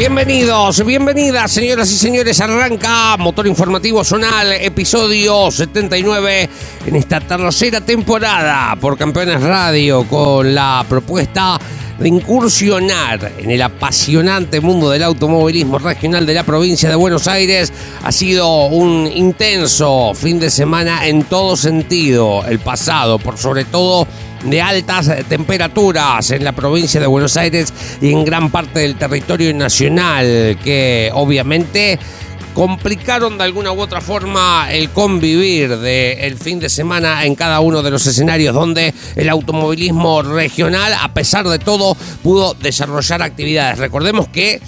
[0.00, 2.40] Bienvenidos, bienvenidas, señoras y señores.
[2.40, 6.48] Arranca Motor Informativo Zonal, episodio 79
[6.86, 11.58] en esta tercera temporada por Campeones Radio con la propuesta
[12.00, 17.72] de incursionar en el apasionante mundo del automovilismo regional de la provincia de Buenos Aires.
[18.02, 24.08] Ha sido un intenso fin de semana en todo sentido, el pasado, por sobre todo
[24.44, 29.52] de altas temperaturas en la provincia de Buenos Aires y en gran parte del territorio
[29.52, 31.98] nacional, que obviamente
[32.54, 37.82] complicaron de alguna u otra forma el convivir del fin de semana en cada uno
[37.82, 43.78] de los escenarios donde el automovilismo regional, a pesar de todo, pudo desarrollar actividades.
[43.78, 44.60] Recordemos que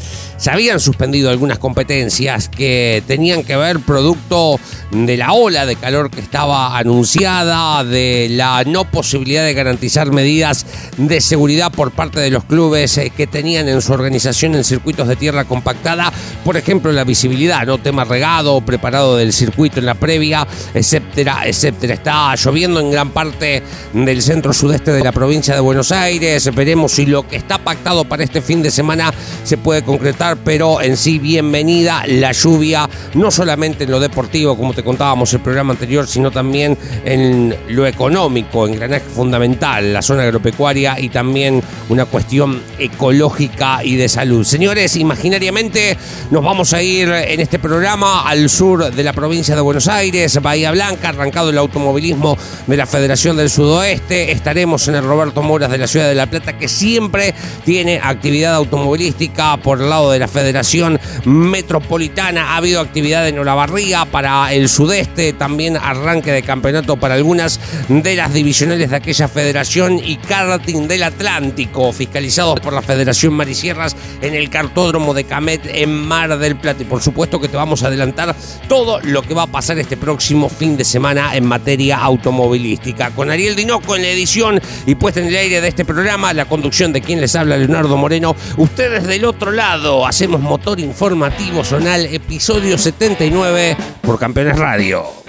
[0.43, 4.59] se habían suspendido algunas competencias que tenían que ver producto
[4.91, 10.67] de la ola de calor que estaba anunciada, de la no posibilidad de garantizar medidas
[10.97, 15.07] de seguridad por parte de los clubes eh, que tenían en su organización en circuitos
[15.07, 16.13] de tierra compactada,
[16.45, 21.95] por ejemplo la visibilidad, no tema regado, preparado del circuito en la previa, etcétera, etcétera.
[21.95, 26.55] Está lloviendo en gran parte del centro sudeste de la provincia de Buenos Aires.
[26.55, 29.13] Veremos si lo que está pactado para este fin de semana
[29.45, 34.75] se puede concretar pero en sí bienvenida la lluvia, no solamente en lo deportivo, como
[34.75, 40.99] te contábamos el programa anterior, sino también en lo económico, engranaje fundamental, la zona agropecuaria
[40.99, 44.45] y también una cuestión ecológica y de salud.
[44.45, 45.97] Señores, imaginariamente
[46.31, 50.43] nos vamos a ir en este programa al sur de la provincia de Buenos Aires,
[50.43, 52.37] Bahía Blanca, arrancado el automovilismo
[52.67, 54.33] de la Federación del Sudoeste.
[54.33, 57.33] Estaremos en el Roberto Moras de la Ciudad de La Plata, que siempre
[57.65, 62.55] tiene actividad automovilística por el lado de la Federación Metropolitana.
[62.55, 68.17] Ha habido actividad en Olavarría para el sudeste, también arranque de campeonato para algunas de
[68.17, 74.35] las divisionales de aquella federación y karting del Atlántico, fiscalizados por la Federación Marisierras en
[74.35, 76.83] el cartódromo de Camet en Mar del Plata.
[76.83, 78.35] Y por supuesto que te vamos a adelantar
[78.67, 83.11] todo lo que va a pasar este próximo fin de semana en materia automovilística.
[83.11, 86.47] Con Ariel Dinoco en la edición y puesta en el aire de este programa, la
[86.47, 88.35] conducción de quien les habla, Leonardo Moreno.
[88.57, 95.22] Ustedes del otro lado, hacemos motor informativo zonal, episodio 79 por Campeones Radio.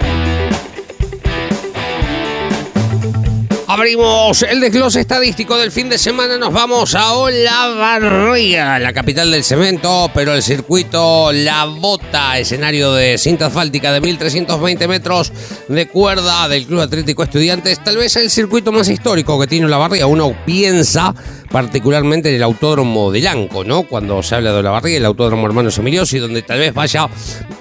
[3.66, 6.36] Abrimos el desglose estadístico del fin de semana.
[6.36, 13.16] Nos vamos a Olavarría, la capital del cemento, pero el circuito La Bota, escenario de
[13.16, 15.32] cinta asfáltica de 1320 metros
[15.66, 17.82] de cuerda del Club Atlético Estudiantes.
[17.82, 20.06] Tal vez el circuito más histórico que tiene Olavarría.
[20.06, 21.14] Uno piensa
[21.54, 23.84] particularmente en el autódromo de Lanco, ¿no?
[23.84, 27.08] Cuando se habla de Olavarría, el autódromo Hermanos Emiliosi, donde tal vez vaya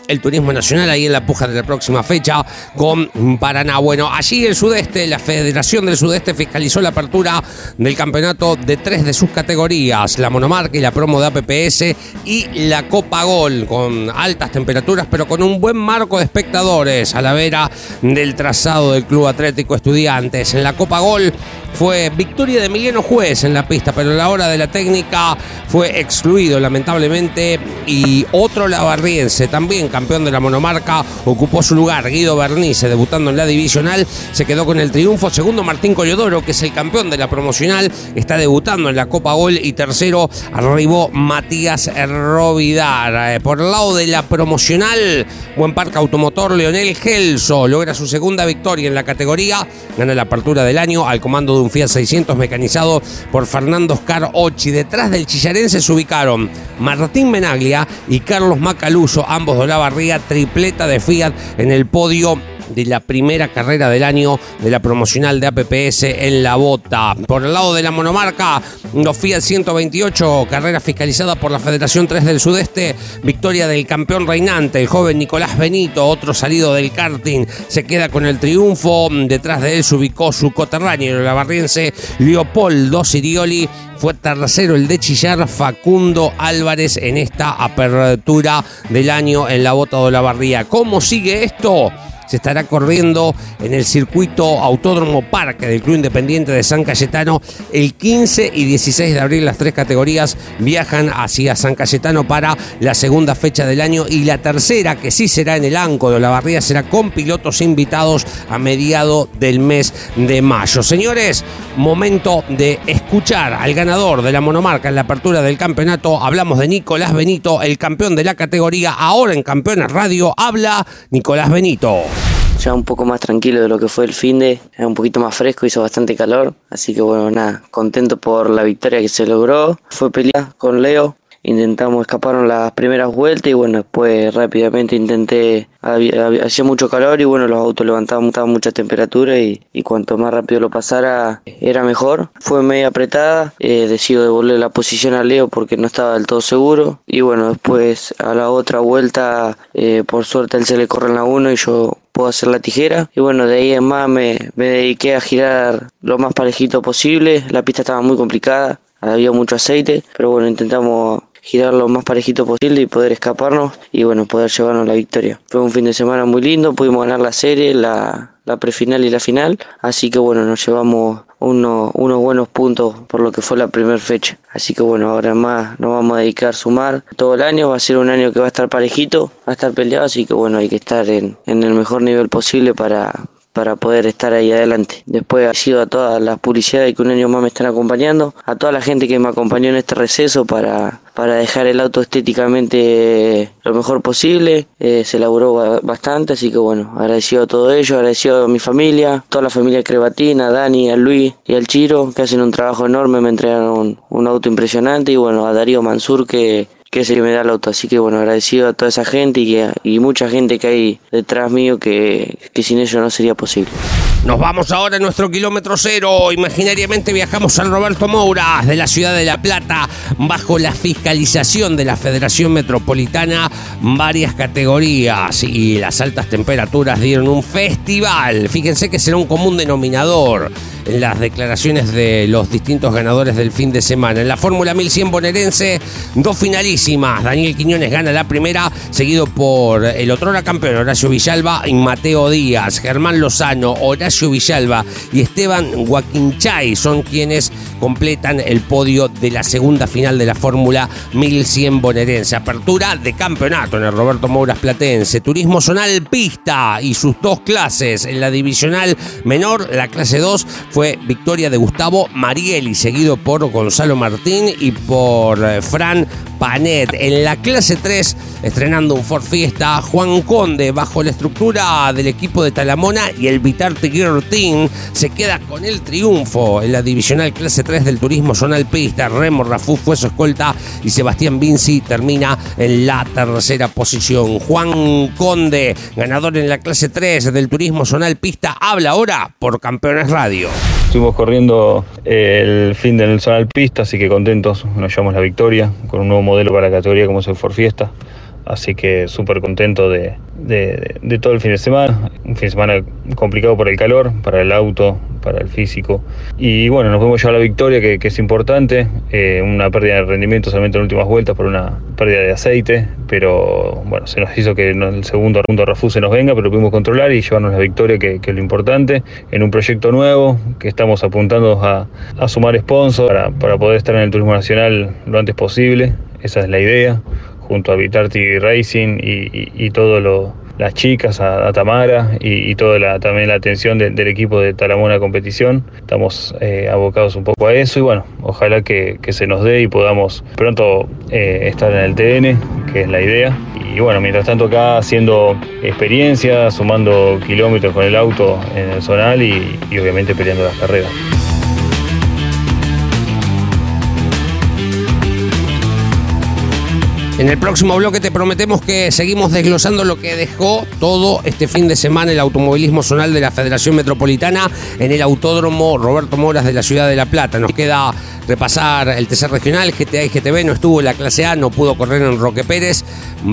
[0.08, 2.44] el turismo nacional ahí en la puja de la próxima fecha
[2.76, 3.78] con Paraná.
[3.78, 7.44] Bueno, allí el sudeste, la Federación del Sudeste fiscalizó la apertura
[7.78, 12.48] del campeonato de tres de sus categorías, la monomarca y la promo de APPS y
[12.68, 17.34] la Copa Gol, con altas temperaturas, pero con un buen marco de espectadores a la
[17.34, 17.70] vera
[18.02, 20.56] del trazado del Club Atlético Estudiantes.
[20.56, 21.32] En la Copa Gol
[21.74, 25.36] fue victoria de Emiliano Juez en la pista, pero a la hora de la técnica
[25.68, 32.10] fue excluido lamentablemente y otro lavarriense, también campeón de la monomarca, ocupó su lugar.
[32.10, 35.30] Guido Bernice, debutando en la divisional, se quedó con el triunfo.
[35.30, 39.34] Segundo, Martín Collodoro, que es el campeón de la promocional, está debutando en la Copa
[39.34, 43.36] Gol y tercero arribó Matías Rovidar.
[43.36, 45.26] Eh, por el lado de la promocional,
[45.58, 49.68] buen parque automotor, Leonel Gelso logra su segunda victoria en la categoría,
[49.98, 53.02] gana la apertura del año al comando de un Fiat 600 mecanizado
[53.32, 54.72] por Fernando Oscar Ochi.
[54.72, 56.50] Detrás del chillarense se ubicaron
[56.80, 62.40] Martín Menaglia y Carlos Macaluso, ambos de la barriga, tripleta de Fiat en el podio
[62.70, 67.16] de la primera carrera del año de la promocional de APPS en la bota.
[67.28, 68.62] Por el lado de la monomarca,
[68.94, 74.82] los Fiat 128, carrera fiscalizada por la Federación 3 del Sudeste, victoria del campeón reinante,
[74.82, 79.10] el joven Nicolás Benito, otro salido del karting, se queda con el triunfo.
[79.12, 83.68] Detrás de él se ubicó su coterráneo, el barriense Leopoldo Sirioli
[83.98, 90.04] fue tercero el de Chillar Facundo Álvarez en esta apertura del año en la bota
[90.04, 90.66] de la barría.
[90.66, 91.90] ¿Cómo sigue esto?
[92.28, 97.42] Se estará corriendo en el circuito Autódromo Parque del Club Independiente de San Cayetano
[97.72, 99.46] el 15 y 16 de abril.
[99.46, 104.38] Las tres categorías viajan hacia San Cayetano para la segunda fecha del año y la
[104.38, 108.58] tercera, que sí será en el Anco de la Barría, será con pilotos invitados a
[108.58, 110.84] mediado del mes de mayo.
[110.84, 111.44] Señores,
[111.78, 116.22] momento de escuchar al ganador de la monomarca en la apertura del campeonato.
[116.22, 118.92] Hablamos de Nicolás Benito, el campeón de la categoría.
[118.94, 122.04] Ahora en Campeones Radio habla Nicolás Benito
[122.60, 125.20] ya un poco más tranquilo de lo que fue el fin de, era un poquito
[125.20, 129.26] más fresco, hizo bastante calor, así que bueno, nada, contento por la victoria que se
[129.26, 129.78] logró.
[129.90, 136.64] Fue pelea con Leo, intentamos escapar las primeras vueltas y bueno, después rápidamente intenté, hacía
[136.64, 141.42] mucho calor y bueno, los autos levantaban mucha temperatura y, cuanto más rápido lo pasara
[141.46, 142.30] era mejor.
[142.40, 146.40] Fue media apretada, eh, decido devolver la posición a Leo porque no estaba del todo
[146.40, 151.10] seguro y bueno, después a la otra vuelta, eh, por suerte él se le corre
[151.10, 153.10] en la 1 y yo puedo hacer la tijera.
[153.14, 157.44] Y bueno, de ahí en más me, me dediqué a girar lo más parejito posible.
[157.50, 162.46] La pista estaba muy complicada, había mucho aceite, pero bueno, intentamos girar lo más parejito
[162.46, 165.42] posible y poder escaparnos y bueno, poder llevarnos la victoria.
[165.48, 169.10] Fue un fin de semana muy lindo, pudimos ganar la serie, la, la prefinal y
[169.10, 173.58] la final, así que bueno, nos llevamos uno, unos buenos puntos por lo que fue
[173.58, 174.38] la primera fecha.
[174.52, 177.78] Así que bueno, ahora más nos vamos a dedicar a sumar todo el año, va
[177.78, 180.34] a ser un año que va a estar parejito, va a estar peleado, así que
[180.34, 183.14] bueno, hay que estar en, en el mejor nivel posible para,
[183.54, 185.04] para poder estar ahí adelante.
[185.06, 188.72] Después sido a todas las publicidades que un año más me están acompañando, a toda
[188.72, 193.74] la gente que me acompañó en este receso para, para dejar el auto estéticamente lo
[193.74, 194.68] mejor posible.
[194.80, 199.24] Eh, se elaboró bastante, así que bueno, agradecido a todo ello, agradecido a mi familia,
[199.30, 202.86] toda la familia Crebatina, a Dani, a Luis y al Chiro, que hacen un trabajo
[202.86, 207.16] enorme, me entregaron un auto impresionante y bueno, a Darío Mansur que que es el
[207.16, 207.72] que me da el auto.
[207.72, 211.52] Así que bueno, agradecido a toda esa gente y, y mucha gente que hay detrás
[211.52, 213.72] mío que, que sin ello no sería posible.
[214.26, 216.32] Nos vamos ahora a nuestro kilómetro cero.
[216.32, 221.84] Imaginariamente viajamos al Roberto Moura de la ciudad de La Plata bajo la fiscalización de
[221.84, 223.52] la Federación Metropolitana.
[223.82, 228.48] Varias categorías y las altas temperaturas dieron un festival.
[228.48, 230.50] Fíjense que será un común denominador
[230.86, 234.22] en las declaraciones de los distintos ganadores del fin de semana.
[234.22, 235.82] En la Fórmula 1100 bonaerense,
[236.16, 237.24] dos finalísimas.
[237.24, 242.80] Daniel Quiñones gana la primera, seguido por el otrora campeón Horacio Villalba y Mateo Díaz.
[242.80, 249.88] Germán Lozano, Horacio Villalba y Esteban Guaquinchay son quienes completan el podio de la segunda
[249.88, 252.36] final de la Fórmula 1100 bonaerense.
[252.36, 255.22] Apertura de campeonato en el Roberto Mouras Platense.
[255.22, 258.06] Turismo zonal pista y sus dos clases.
[258.06, 263.96] En la divisional menor, la clase 2 fue victoria de Gustavo Marieli, seguido por Gonzalo
[263.96, 266.08] Martín y por eh, Fran
[266.40, 266.90] Panet.
[266.94, 272.44] En la clase 3, estrenando un Ford Fiesta, Juan Conde, bajo la estructura del equipo
[272.44, 273.90] de Talamona y el Vitarte
[274.94, 279.10] Se queda con el triunfo en la divisional clase 3 del turismo zonal pista.
[279.10, 284.40] Remo Rafú fue su escolta y Sebastián Vinci termina en la tercera posición.
[284.40, 290.10] Juan Conde, ganador en la clase 3 del turismo zonal pista, habla ahora por Campeones
[290.10, 290.50] Radio.
[290.86, 295.72] Estuvimos corriendo eh, el fin del Zonal Pista, así que contentos, nos llevamos la victoria
[295.88, 297.92] con un nuevo modelo para la categoría como es el Ford Fiesta.
[298.46, 300.16] Así que súper contento de,
[301.22, 302.12] todo el fin de semana.
[302.26, 302.84] Un fin de semana
[303.16, 306.04] complicado por el calor, para el auto, para el físico.
[306.38, 308.88] Y bueno, nos fuimos ya a la victoria, que, es importante.
[309.12, 312.88] Eh, una pérdida de rendimiento solamente en últimas vueltas por una pérdida de aceite.
[313.08, 316.50] Pero bueno, se nos hizo que en el segundo punto Rafú se nos venga, pero
[316.50, 319.04] pudimos controlar y llevarnos la victoria, que, es lo importante.
[319.32, 321.88] En un proyecto nuevo, que estamos apuntando a,
[322.28, 325.94] sumar sponsors para, para poder estar en el turismo nacional lo antes posible.
[326.22, 327.02] Esa es la idea
[327.48, 333.28] junto a Vitarti Racing y, y, lo, las chicas, a, Tamara y, toda la, también
[333.28, 335.64] la atención del equipo de Talamona Competición.
[335.78, 339.68] Estamos eh, abocados un poco a eso y bueno, ojalá que, se nos dé y
[339.68, 343.38] podamos pronto eh, estar en el TN, que es la idea.
[343.76, 349.22] Y bueno, mientras tanto acá haciendo experiencia, sumando kilómetros con el auto en el zonal
[349.22, 351.13] y obviamente peleando las carreras.
[357.20, 361.68] En el próximo bloque te prometemos que seguimos desglosando lo que dejó todo este fin
[361.68, 366.54] de semana el automovilismo zonal de la Federación Metropolitana en el Autódromo Roberto Moras de
[366.54, 367.38] la Ciudad de La Plata.
[367.38, 367.94] Nos queda
[368.28, 371.76] repasar el tercer regional, GTA y GTB no estuvo en la clase A, no pudo
[371.76, 372.84] correr en Roque Pérez,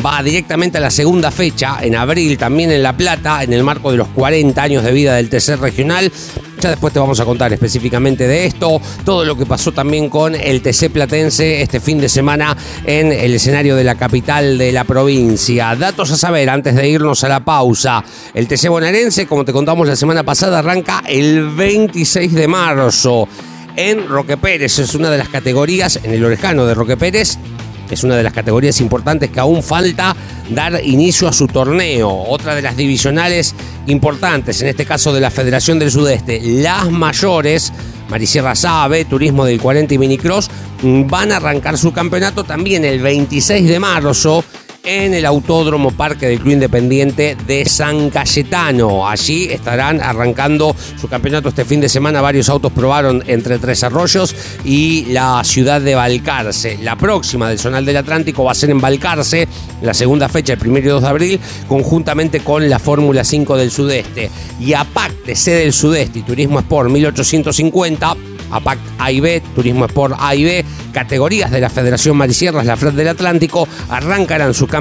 [0.04, 3.90] va directamente a la segunda fecha, en abril también en La Plata, en el marco
[3.90, 6.12] de los 40 años de vida del tercer regional.
[6.61, 10.35] Ya después te vamos a contar específicamente de esto, todo lo que pasó también con
[10.35, 14.85] el TC Platense este fin de semana en el escenario de la capital de la
[14.85, 15.75] provincia.
[15.75, 18.05] Datos a saber antes de irnos a la pausa.
[18.35, 23.26] El TC bonaerense, como te contamos la semana pasada, arranca el 26 de marzo
[23.76, 24.79] en Roque Pérez.
[24.79, 27.38] Es una de las categorías en el orejano de Roque Pérez
[27.94, 30.14] es una de las categorías importantes que aún falta
[30.50, 32.11] dar inicio a su torneo.
[32.11, 33.54] Otra de las divisionales
[33.87, 37.73] importantes, en este caso de la Federación del Sudeste, las mayores,
[38.09, 40.50] Marisierra Sabe, Turismo del 40 y Minicross,
[40.82, 44.44] van a arrancar su campeonato también el 26 de marzo
[44.90, 49.09] en el Autódromo Parque del Club Independiente de San Cayetano.
[49.09, 52.20] Allí estarán arrancando su campeonato este fin de semana.
[52.20, 56.76] Varios autos probaron entre Tres Arroyos y la ciudad de Balcarce.
[56.82, 59.47] La próxima del Zonal del Atlántico va a ser en Balcarce,
[59.80, 63.70] la segunda fecha, el 1 y 2 de abril, conjuntamente con la Fórmula 5 del
[63.70, 64.28] Sudeste.
[64.59, 68.16] Y APAC de sede del Sudeste y Turismo Sport 1850
[68.50, 72.76] APAC A y B, Turismo Sport A y B, categorías de la Federación Marisierras, la
[72.76, 74.79] FRED del Atlántico, arrancarán su campeonato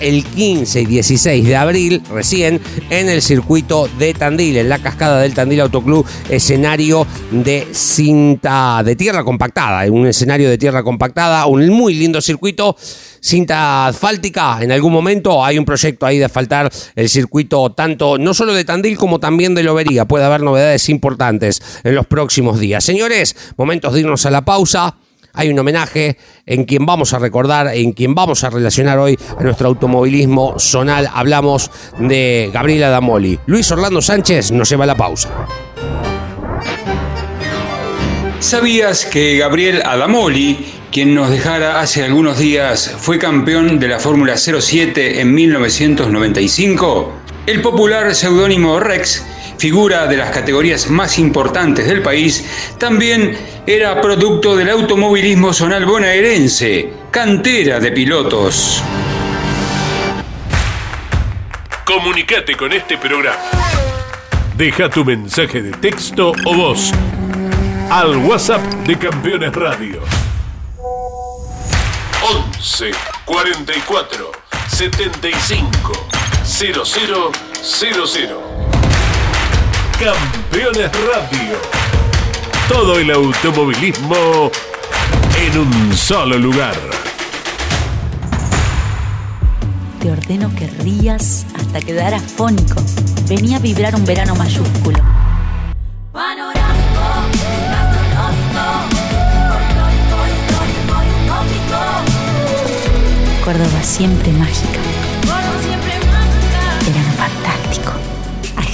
[0.00, 2.60] el 15 y 16 de abril, recién,
[2.90, 8.96] en el circuito de Tandil, en la cascada del Tandil Autoclub, escenario de cinta de
[8.96, 12.76] tierra compactada, un escenario de tierra compactada, un muy lindo circuito
[13.20, 14.58] cinta asfáltica.
[14.60, 18.64] En algún momento hay un proyecto ahí de asfaltar el circuito tanto, no solo de
[18.64, 20.06] Tandil como también de Lobería.
[20.06, 22.84] Puede haber novedades importantes en los próximos días.
[22.84, 24.96] Señores, momentos de irnos a la pausa.
[25.36, 26.16] Hay un homenaje
[26.46, 31.08] en quien vamos a recordar, en quien vamos a relacionar hoy a nuestro automovilismo zonal.
[31.12, 33.38] Hablamos de Gabriela Damoli.
[33.46, 35.28] Luis Orlando Sánchez nos lleva a la pausa.
[38.40, 44.36] ¿Sabías que Gabriel Adamoli quien nos dejara hace algunos días, fue campeón de la Fórmula
[44.38, 47.12] 07 en 1995?
[47.46, 49.22] El popular seudónimo Rex,
[49.58, 53.36] figura de las categorías más importantes del país, también
[53.66, 58.82] era producto del automovilismo zonal bonaerense, cantera de pilotos.
[61.84, 63.38] Comunicate con este programa.
[64.56, 66.92] Deja tu mensaje de texto o voz
[67.90, 70.00] al WhatsApp de Campeones Radio
[72.22, 72.90] 11
[73.24, 74.32] 44
[74.68, 75.92] 75
[76.44, 78.45] 0000.
[79.98, 81.56] Campeones Radio.
[82.68, 84.50] Todo el automovilismo
[85.40, 86.74] en un solo lugar.
[90.00, 92.82] Te ordeno que rías hasta quedar afónico.
[93.26, 94.98] Venía a vibrar un verano mayúsculo.
[103.42, 104.85] Córdoba siempre mágica.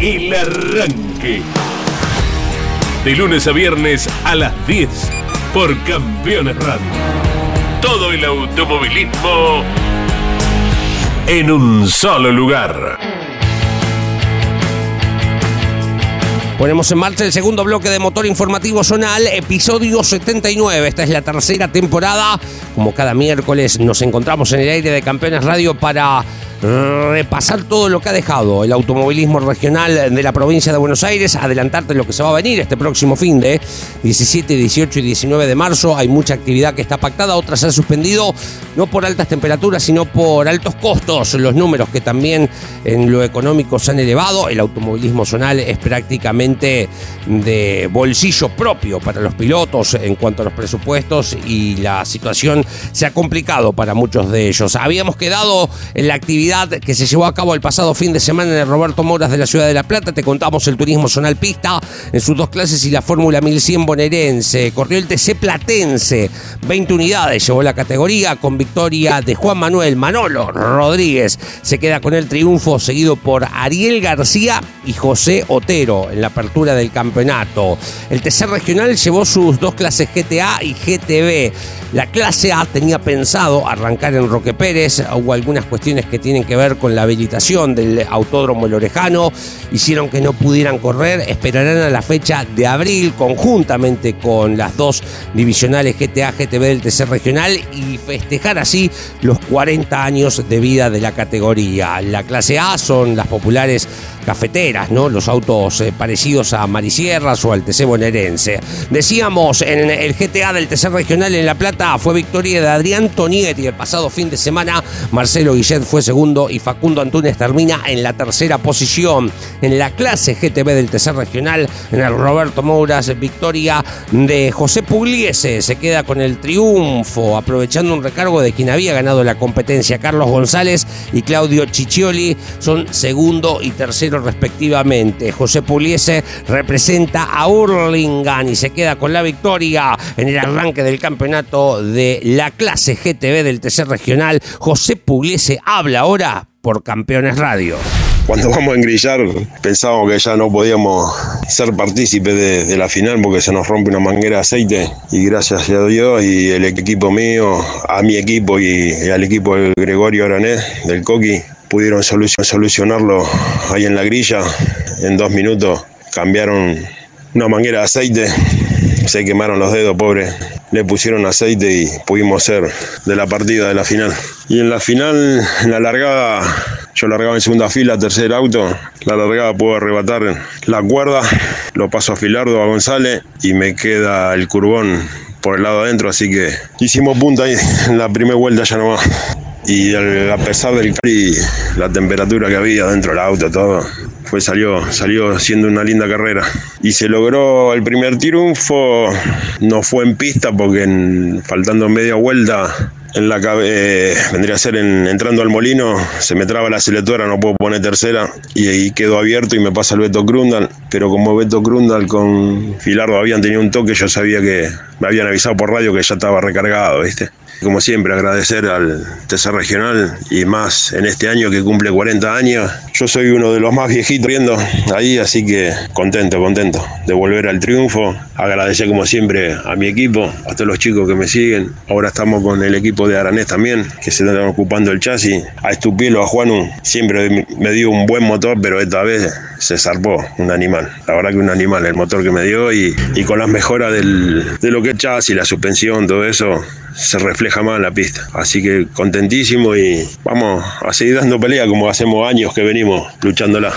[0.00, 1.40] El arranque.
[3.02, 4.88] De lunes a viernes a las 10
[5.54, 6.86] por Campeones Radio.
[7.80, 9.62] Todo el automovilismo
[11.26, 12.98] en un solo lugar.
[16.58, 20.88] Ponemos en marcha el segundo bloque de Motor Informativo Zonal, episodio 79.
[20.88, 22.38] Esta es la tercera temporada.
[22.74, 26.22] Como cada miércoles nos encontramos en el aire de Campeones Radio para
[26.62, 31.36] repasar todo lo que ha dejado el automovilismo regional de la provincia de Buenos Aires,
[31.36, 33.60] adelantarte lo que se va a venir este próximo fin de
[34.02, 35.96] 17, 18 y 19 de marzo.
[35.96, 38.34] Hay mucha actividad que está pactada, otras se han suspendido,
[38.74, 41.34] no por altas temperaturas, sino por altos costos.
[41.34, 42.48] Los números que también
[42.84, 44.48] en lo económico se han elevado.
[44.48, 46.88] El automovilismo zonal es prácticamente
[47.26, 53.06] de bolsillo propio para los pilotos en cuanto a los presupuestos y la situación se
[53.06, 54.76] ha complicado para muchos de ellos.
[54.76, 56.45] Habíamos quedado en la actividad
[56.80, 59.38] que se llevó a cabo el pasado fin de semana en el Roberto Moras de
[59.38, 60.12] la Ciudad de La Plata.
[60.12, 61.80] Te contamos el turismo zonal pista
[62.12, 64.70] en sus dos clases y la Fórmula 1100 bonaerense.
[64.72, 66.30] Corrió el TC Platense,
[66.68, 71.38] 20 unidades llevó la categoría con victoria de Juan Manuel Manolo Rodríguez.
[71.62, 76.74] Se queda con el triunfo seguido por Ariel García y José Otero en la apertura
[76.74, 77.76] del campeonato.
[78.08, 81.52] El TC regional llevó sus dos clases GTA y GTB.
[81.92, 85.02] La clase A tenía pensado arrancar en Roque Pérez.
[85.14, 89.32] Hubo algunas cuestiones que que ver con la habilitación del Autódromo Lorejano,
[89.72, 95.02] hicieron que no pudieran correr, esperarán a la fecha de abril conjuntamente con las dos
[95.34, 98.90] divisionales GTA, GTB del TC regional y festejar así
[99.22, 102.00] los 40 años de vida de la categoría.
[102.00, 103.88] La clase A son las populares
[104.26, 105.08] cafeteras, ¿no?
[105.08, 108.58] Los autos eh, parecidos a Marisierras o al TC bonaerense.
[108.90, 113.68] Decíamos, en el GTA del TC regional en La Plata fue victoria de Adrián Tonietti
[113.68, 114.82] el pasado fin de semana.
[115.12, 119.30] Marcelo Guillet fue segundo y Facundo Antunes termina en la tercera posición.
[119.62, 125.62] En la clase GTB del TC regional, en el Roberto Mouras, victoria de José Pugliese.
[125.62, 129.98] Se queda con el triunfo, aprovechando un recargo de quien había ganado la competencia.
[129.98, 135.30] Carlos González y Claudio Ciccioli son segundo y tercero respectivamente.
[135.30, 140.98] José Puliese representa a Hurlingham y se queda con la victoria en el arranque del
[140.98, 144.40] campeonato de la clase GTB del tercer regional.
[144.58, 146.15] José Pugliese habla ahora
[146.62, 147.76] por Campeones Radio
[148.26, 149.20] cuando vamos a engrillar
[149.62, 151.14] pensábamos que ya no podíamos
[151.48, 155.26] ser partícipes de, de, la final porque se nos rompe una manguera de aceite y
[155.26, 157.56] gracias a Dios y el equipo mío,
[157.88, 163.24] a mi equipo y, al equipo de Gregorio Aranés del Coqui pudieron solucionarlo
[163.72, 164.40] ahí en la grilla.
[165.02, 166.76] En dos minutos cambiaron
[167.34, 168.26] una manguera de aceite,
[169.06, 170.30] se quemaron los dedos, pobre.
[170.72, 172.70] Le pusieron aceite y pudimos ser
[173.04, 174.12] de la partida de la final.
[174.48, 176.42] Y en la final, en la largada,
[176.94, 178.76] yo largaba en segunda fila, tercer auto.
[179.04, 180.22] La largada puedo arrebatar
[180.66, 181.22] la cuerda,
[181.74, 185.08] lo paso a Filardo, a González y me queda el curbón
[185.40, 186.50] por el lado adentro, así que
[186.80, 187.54] hicimos punta ahí
[187.88, 189.08] en la primera vuelta ya nomás
[189.68, 191.32] y a pesar del y
[191.76, 193.84] la temperatura que había dentro del auto, todo,
[194.26, 196.42] fue, salió, salió siendo una linda carrera.
[196.82, 199.08] Y se logró el primer triunfo,
[199.60, 204.76] no fue en pista porque en, faltando media vuelta en la eh, vendría a ser
[204.76, 209.18] entrando al molino, se me traba la selectora, no puedo poner tercera y ahí quedó
[209.18, 213.62] abierto y me pasa el Beto Grundal, pero como Beto Grundal con Filardo habían tenido
[213.62, 214.68] un toque, yo sabía que
[215.00, 217.30] me habían avisado por radio que ya estaba recargado, ¿viste?
[217.62, 222.70] Como siempre, agradecer al TC Regional y más en este año que cumple 40 años.
[222.92, 224.56] Yo soy uno de los más viejitos viendo
[224.94, 228.14] ahí, así que contento, contento de volver al triunfo.
[228.34, 231.72] Agradecer como siempre a mi equipo, a todos los chicos que me siguen.
[231.88, 235.42] Ahora estamos con el equipo de Aranés también, que se están ocupando el chasis.
[235.62, 240.24] A Estupielo, a Juanu, siempre me dio un buen motor, pero esta vez se zarpó
[240.38, 240.90] un animal.
[241.06, 243.92] La verdad que un animal el motor que me dio y, y con las mejoras
[243.92, 246.62] de lo que es chasis, la suspensión, todo eso,
[246.94, 248.28] se refleja más en la pista.
[248.32, 253.72] Así que contentísimo y vamos a seguir dando pelea como hacemos años que venimos luchándola.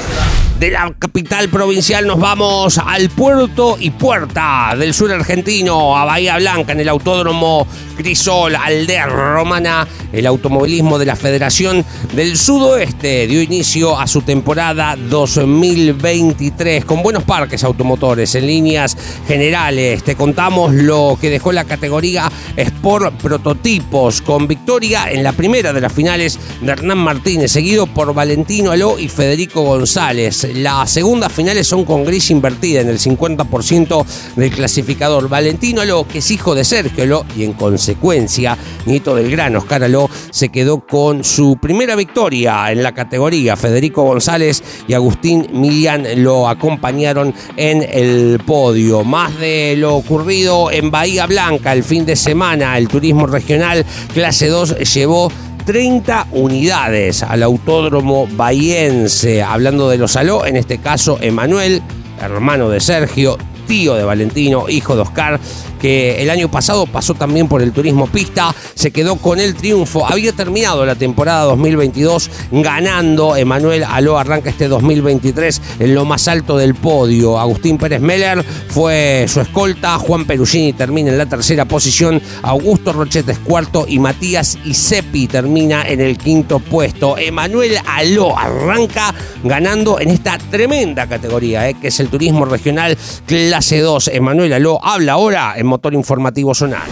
[0.59, 6.35] De la capital provincial nos vamos al puerto y puerta del sur argentino, a Bahía
[6.35, 9.87] Blanca, en el autódromo Crisol, Aldea Romana.
[10.11, 17.23] El automovilismo de la Federación del Sudoeste dio inicio a su temporada 2023 con buenos
[17.23, 20.03] parques automotores en líneas generales.
[20.03, 25.79] Te contamos lo que dejó la categoría Sport Prototipos con victoria en la primera de
[25.79, 31.67] las finales de Hernán Martínez, seguido por Valentino Aló y Federico González Las segundas finales
[31.67, 35.29] son con gris invertida en el 50% del clasificador.
[35.29, 39.83] Valentino Aló, que es hijo de Sergio Aló y en consecuencia nieto del gran Oscar
[39.83, 43.55] Aló, se quedó con su primera victoria en la categoría.
[43.55, 49.03] Federico González y Agustín Milian lo acompañaron en el podio.
[49.03, 54.47] Más de lo ocurrido en Bahía Blanca el fin de semana, el turismo regional clase
[54.47, 55.31] 2 llevó
[55.65, 59.43] 30 unidades al autódromo bahiense.
[59.43, 61.81] Hablando de los Aló, en este caso Emanuel,
[62.21, 65.39] hermano de Sergio, tío de Valentino, hijo de Oscar,
[65.79, 70.05] que el año pasado pasó también por el turismo pista, se quedó con el triunfo.
[70.05, 73.35] Había terminado la temporada 2022 ganando.
[73.35, 77.39] Emanuel Aló arranca este 2023 en lo más alto del podio.
[77.39, 79.97] Agustín Pérez Meller fue su escolta.
[79.97, 82.21] Juan Perugini termina en la tercera posición.
[82.43, 87.17] Augusto Rochetes cuarto y Matías Isepi termina en el quinto puesto.
[87.17, 89.13] Emanuel Aló arranca
[89.43, 94.09] ganando en esta tremenda categoría, eh, que es el turismo regional clase 2.
[94.09, 96.89] Emanuel Aló habla ahora motor informativo zonal.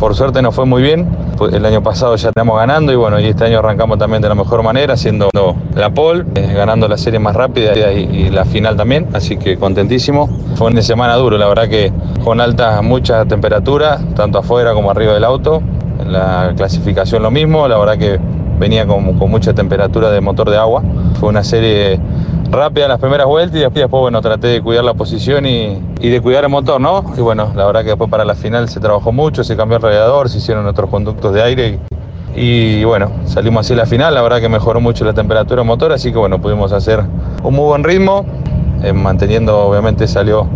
[0.00, 1.06] Por suerte nos fue muy bien.
[1.52, 4.34] El año pasado ya estamos ganando y bueno, y este año arrancamos también de la
[4.34, 5.28] mejor manera, haciendo
[5.74, 9.08] la pole, eh, ganando la serie más rápida y, la final también.
[9.12, 10.28] Así que contentísimo.
[10.54, 11.92] Fue un de semana duro, la verdad que
[12.24, 15.62] con alta, mucha temperatura, tanto afuera como arriba del auto.
[16.06, 18.18] La clasificación lo mismo, la verdad que
[18.60, 20.82] venía con, mucha temperatura de motor de agua.
[21.18, 21.98] Fue una serie
[22.50, 26.44] rápida las primeras vueltas y después, bueno, traté de cuidar la posición y, de cuidar
[26.44, 27.04] el motor, ¿no?
[27.16, 29.82] Y bueno, la verdad que después para la final se trabajó mucho, se cambió el
[29.82, 31.78] radiador, se hicieron otros conductos de aire
[32.36, 35.62] y, y bueno, salimos así a la final, la verdad que mejoró mucho la temperatura
[35.62, 37.02] del motor, así que bueno, pudimos hacer
[37.42, 38.26] un muy buen ritmo,
[38.82, 40.46] eh, manteniendo, obviamente salió,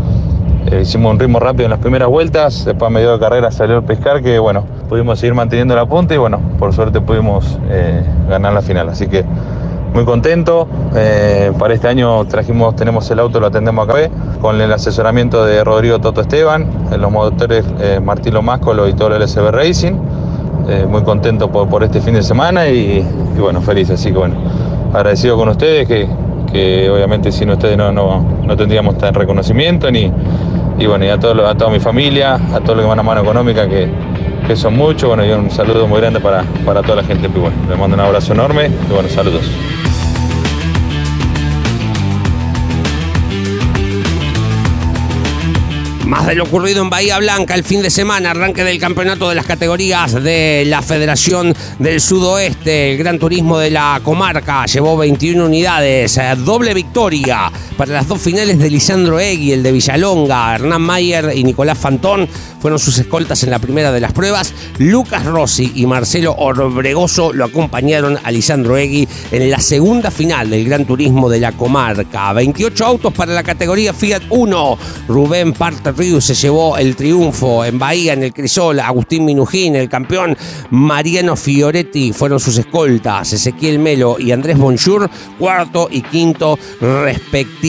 [0.67, 3.77] eh, hicimos un ritmo rápido en las primeras vueltas, después a medio de carrera salió
[3.77, 8.03] el pescar que bueno, pudimos seguir manteniendo la punta y bueno, por suerte pudimos eh,
[8.31, 9.25] ganar la final, así que
[9.93, 10.67] muy contento.
[10.97, 14.09] Eh, para este año trajimos, tenemos el auto, lo atendemos acá
[14.41, 16.67] con el asesoramiento de Rodrigo Toto Esteban,
[16.99, 17.65] los motores
[18.03, 19.93] Martino Máscolo y todo el LSB Racing.
[20.89, 23.91] Muy contento por, por, este fin de semana y, y, bueno, feliz.
[23.91, 24.35] Así que bueno,
[24.93, 26.09] agradecido con ustedes, que,
[26.51, 30.11] que obviamente sin ustedes no, no, no tendríamos tan reconocimiento ni,
[30.79, 33.03] y bueno, y a, todo, a toda mi familia, a todos los que van a
[33.03, 33.89] mano económica que,
[34.47, 37.29] que son muchos, bueno, y un saludo muy grande para, para toda la gente.
[37.29, 39.51] Bueno, les mando un abrazo enorme y bueno, saludos.
[46.07, 49.35] Más de lo ocurrido en Bahía Blanca el fin de semana, arranque del campeonato de
[49.35, 52.93] las categorías de la Federación del Sudoeste.
[52.93, 58.59] El Gran Turismo de la comarca llevó 21 unidades, doble victoria para las dos finales
[58.59, 62.29] de Lisandro Egui, el de Villalonga, Hernán Mayer y Nicolás Fantón
[62.61, 64.55] fueron sus escoltas en la primera de las pruebas.
[64.79, 70.65] Lucas Rossi y Marcelo Orbregoso lo acompañaron a Lisandro Egui en la segunda final del
[70.65, 72.33] Gran Turismo de la comarca.
[72.33, 74.79] 28 autos para la categoría Fiat 1.
[75.09, 78.81] Rubén Parte Río se llevó el triunfo en Bahía, en el Crisol.
[78.81, 80.37] Agustín Minujín, el campeón.
[80.71, 83.33] Mariano Fioretti fueron sus escoltas.
[83.33, 87.64] Ezequiel Melo y Andrés Bonjour, cuarto y quinto respectivamente.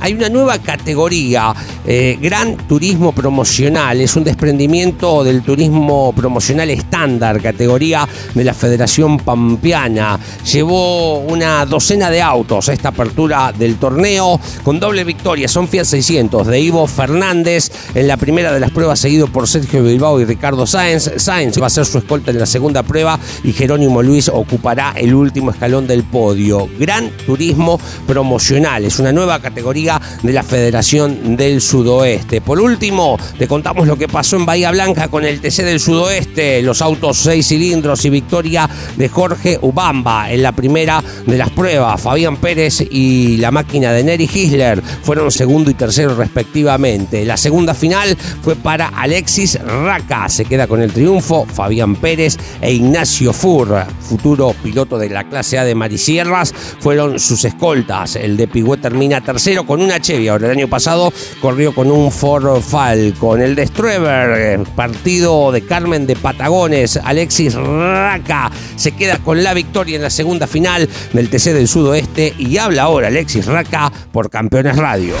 [0.00, 1.54] Hay una nueva categoría,
[1.86, 4.00] eh, Gran Turismo Promocional.
[4.00, 10.18] Es un desprendimiento del turismo promocional estándar, categoría de la Federación Pampeana.
[10.50, 15.46] Llevó una docena de autos a esta apertura del torneo con doble victoria.
[15.46, 19.82] Son Fiat 600 de Ivo Fernández en la primera de las pruebas, seguido por Sergio
[19.82, 21.10] Bilbao y Ricardo Sáenz.
[21.18, 25.12] Sáenz va a ser su escolta en la segunda prueba y Jerónimo Luis ocupará el
[25.12, 26.66] último escalón del podio.
[26.78, 32.40] Gran Turismo Promocional es una nueva categoría de la Federación del Sudoeste.
[32.40, 36.62] Por último, te contamos lo que pasó en Bahía Blanca con el TC del Sudoeste,
[36.62, 42.00] los autos 6 cilindros y victoria de Jorge Ubamba en la primera de las pruebas.
[42.00, 47.24] Fabián Pérez y la máquina de Neri Gisler fueron segundo y tercero respectivamente.
[47.24, 50.28] La segunda final fue para Alexis Raca.
[50.28, 55.58] Se queda con el triunfo Fabián Pérez e Ignacio Fur, futuro piloto de la clase
[55.58, 58.16] A de Marisierras, fueron sus escoltas.
[58.36, 60.28] De Pigüé termina tercero con una Chevy.
[60.28, 63.40] Ahora el año pasado corrió con un Ford Falcon.
[63.40, 69.96] El de Strueber, partido de Carmen de Patagones, Alexis Raca se queda con la victoria
[69.96, 74.76] en la segunda final del TC del Sudoeste y habla ahora Alexis Raca por Campeones
[74.76, 75.14] Radio.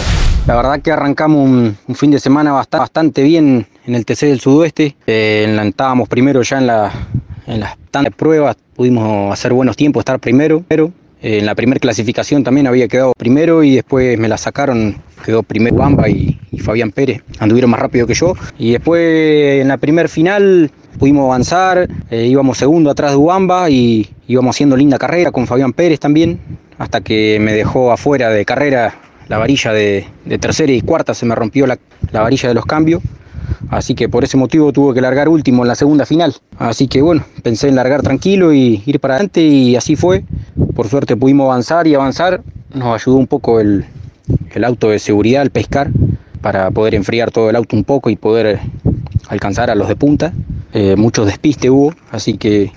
[0.46, 4.96] La verdad que arrancamos un, fin de semana bastante, bien en el TC del Sudoeste.
[5.06, 6.90] Eh, estábamos primero ya en, la,
[7.46, 10.64] en las tantas pruebas, pudimos hacer buenos tiempos, estar primero.
[10.66, 14.96] Pero eh, en la primera clasificación también había quedado primero y después me la sacaron.
[15.24, 17.22] Quedó primero Bamba y, Fabián Pérez.
[17.38, 18.34] Anduvieron más rápido que yo.
[18.58, 24.08] Y después en la primer final pudimos avanzar, eh, íbamos segundo atrás de Uamba y
[24.26, 26.38] íbamos haciendo linda carrera con Fabián Pérez también,
[26.78, 28.94] hasta que me dejó afuera de carrera
[29.28, 30.06] la varilla de,
[30.40, 31.78] tercera y cuarta, se me rompió la
[32.12, 33.02] varilla de los cambios.
[33.70, 36.34] Así que por ese motivo tuve que largar último en la segunda final.
[36.58, 40.24] Así que bueno, pensé en largar tranquilo y ir para adelante y así fue.
[40.74, 42.42] Por suerte pudimos avanzar y avanzar.
[42.74, 43.84] Nos ayudó un poco el,
[44.64, 45.90] auto de seguridad, el pescar,
[46.40, 48.60] para poder enfriar todo el auto un poco y poder
[49.28, 50.32] alcanzar a los de punta.
[50.72, 52.72] Eh, muchos despistes hubo, así que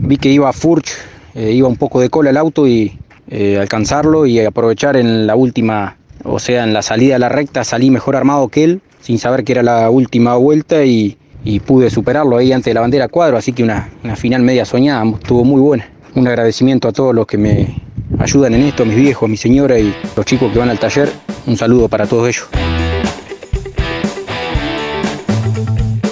[0.00, 0.90] vi que iba Furch,
[1.34, 5.36] eh, iba un poco de cola el auto y eh, alcanzarlo y aprovechar en la
[5.36, 9.20] última, o sea, en la salida a la recta salí mejor armado que él sin
[9.20, 11.16] saber que era la última vuelta y,
[11.64, 15.44] pude superarlo ahí ante la bandera cuadro, así que una, una final media soñada, estuvo
[15.44, 15.88] muy buena.
[16.16, 17.68] Un agradecimiento a todos los que me
[18.18, 21.08] ayudan en esto, mis viejos, mi señora y los chicos que van al taller.
[21.46, 22.65] Un saludo para todos ellos.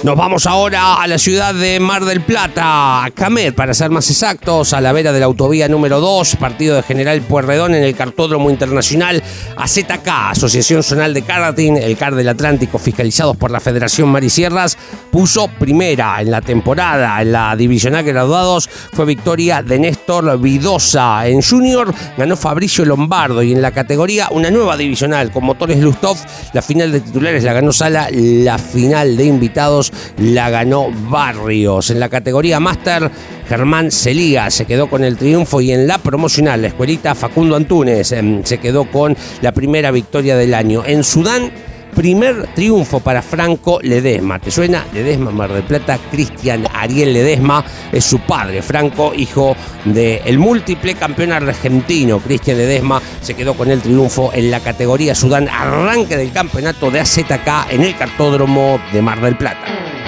[0.05, 4.07] Nos vamos ahora a la ciudad de Mar del Plata, a Camet, para ser más
[4.11, 7.95] exactos, a la vera de la autovía número 2, partido de General Puerredón en el
[7.95, 9.23] Cartódromo Internacional
[9.57, 14.77] AZK, Asociación Zonal de Karting, el CAR del Atlántico, fiscalizados por la Federación Marisierras,
[15.11, 17.19] puso primera en la temporada.
[17.23, 21.27] En la divisional graduados fue victoria de Néstor Vidosa.
[21.27, 26.17] En Junior ganó Fabricio Lombardo y en la categoría una nueva divisional con motores Lustov,
[26.53, 31.89] la final de titulares la ganó Sala, la final de invitados la ganó Barrios.
[31.91, 33.09] En la categoría Master,
[33.47, 38.11] Germán Celiga se quedó con el triunfo y en la promocional, la escuelita Facundo Antunes
[38.11, 40.83] em, se quedó con la primera victoria del año.
[40.85, 41.51] En Sudán,
[41.95, 44.37] primer triunfo para Franco Ledesma.
[44.37, 44.85] ¿Te suena?
[44.93, 48.61] Ledesma, Mar del Plata, Cristian Ariel Ledesma es su padre.
[48.61, 49.55] Franco, hijo
[49.85, 55.47] del múltiple campeón argentino, Cristian Ledesma, se quedó con el triunfo en la categoría Sudán,
[55.47, 60.04] arranque del campeonato de AZK en el cartódromo de Mar del Plata.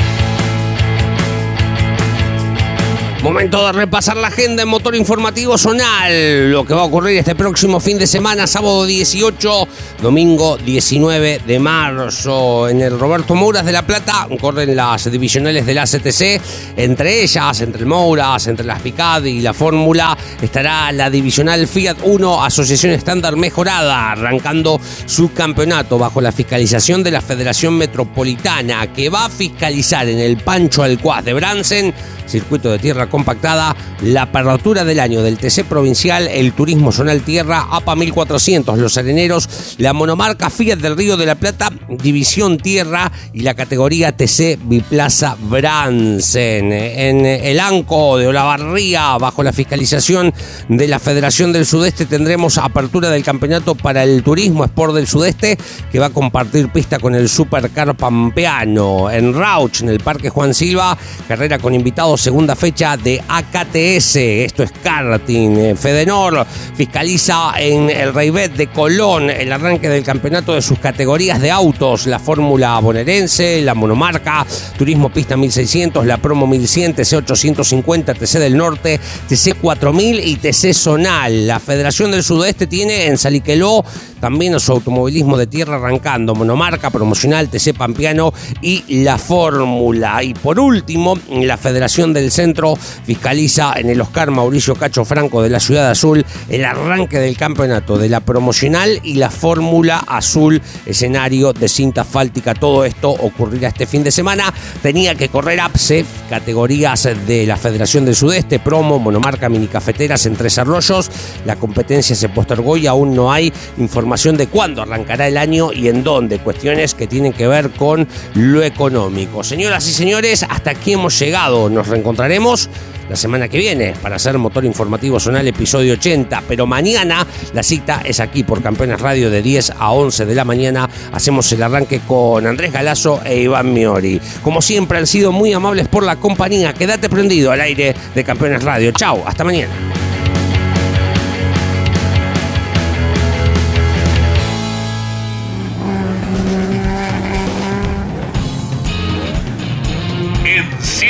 [3.28, 6.50] Momento de repasar la agenda en Motor Informativo Zonal.
[6.50, 9.68] Lo que va a ocurrir este próximo fin de semana, sábado 18,
[10.02, 12.70] domingo 19 de marzo.
[12.70, 16.42] En el Roberto Mouras de La Plata corren las divisionales de la CTC.
[16.78, 21.98] Entre ellas, entre el Mouras, entre las Picad y la Fórmula, estará la divisional Fiat
[22.04, 29.10] 1 Asociación Estándar Mejorada, arrancando su campeonato bajo la fiscalización de la Federación Metropolitana, que
[29.10, 31.94] va a fiscalizar en el Pancho Alcuaz de Bransen
[32.28, 37.66] circuito de tierra compactada, la apertura del año del TC provincial, el turismo zonal tierra,
[37.72, 43.42] APA 1400, los areneros, la monomarca Fiat del Río de la Plata, división tierra y
[43.42, 46.72] la categoría TC Biplaza Bransen.
[46.72, 50.34] En el ANCO de Olavarría, bajo la fiscalización
[50.70, 55.58] de la Federación del Sudeste, tendremos apertura del campeonato para el turismo Sport del Sudeste,
[55.92, 59.10] que va a compartir pista con el Supercar Pampeano.
[59.10, 60.98] En Rauch, en el Parque Juan Silva,
[61.28, 65.76] carrera con invitados segunda fecha de AKTS, esto es karting.
[65.76, 66.46] Fedenor
[66.76, 72.18] fiscaliza en el Reybet de Colón el arranque del campeonato de sus categorías de la
[72.18, 74.46] Fórmula Bonaerense, la Monomarca,
[74.80, 80.74] Turismo Pista 1600, la Promo 1100, TC 850, TC del Norte, TC 4000 y TC
[80.74, 81.46] Zonal.
[81.46, 83.86] La Federación del Sudoeste tiene en Saliqueló
[84.20, 90.24] también su automovilismo de tierra arrancando, Monomarca, Promocional, TC Pampiano y la Fórmula.
[90.24, 95.50] Y por último, la Federación del Centro fiscaliza en el Oscar Mauricio Cacho Franco de
[95.50, 101.54] la Ciudad Azul el arranque del campeonato de la promocional y la Fórmula Azul, escenario
[101.54, 102.54] de cinta asfáltica.
[102.54, 104.54] Todo esto ocurrirá este fin de semana.
[104.82, 110.36] Tenía que correr APSE, categorías de la Federación del Sudeste, promo, monomarca, mini cafeteras en
[110.36, 111.10] Tres Arroyos.
[111.46, 115.88] La competencia se postergó y aún no hay información de cuándo arrancará el año y
[115.88, 116.40] en dónde.
[116.40, 119.44] Cuestiones que tienen que ver con lo económico.
[119.44, 121.70] Señoras y señores, hasta aquí hemos llegado.
[121.70, 122.70] Nos encontraremos
[123.10, 126.44] la semana que viene para hacer Motor Informativo Zonal episodio 80.
[126.48, 130.46] Pero mañana la cita es aquí por Campeones Radio de 10 a 11 de la
[130.46, 130.90] mañana.
[131.12, 134.20] Hacemos el arranque con Andrés Galazo e Iván Miori.
[134.44, 136.74] Como siempre han sido muy amables por la compañía.
[136.74, 138.92] Quédate prendido al aire de Campeones Radio.
[138.92, 140.07] Chao, hasta mañana.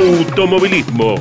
[0.00, 1.18] automovilismo.